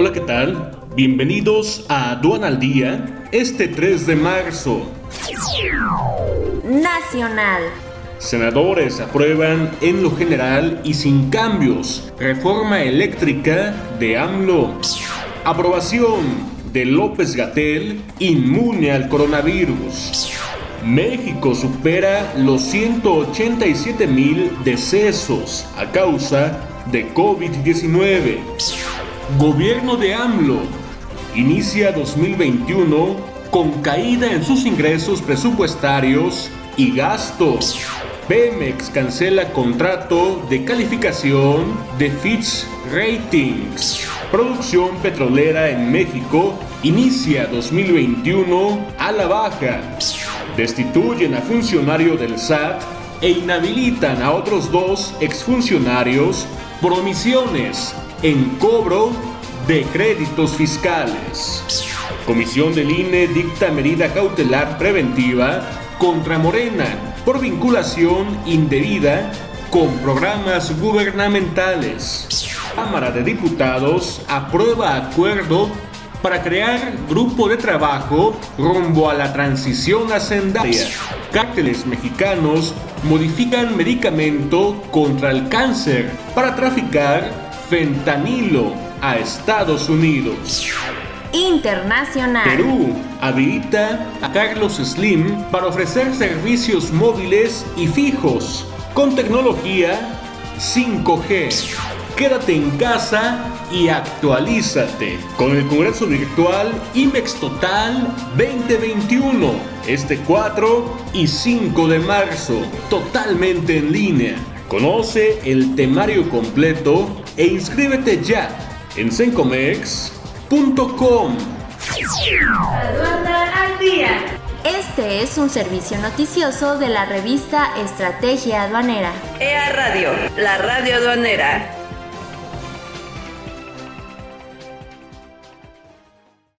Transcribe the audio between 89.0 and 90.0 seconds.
a Estados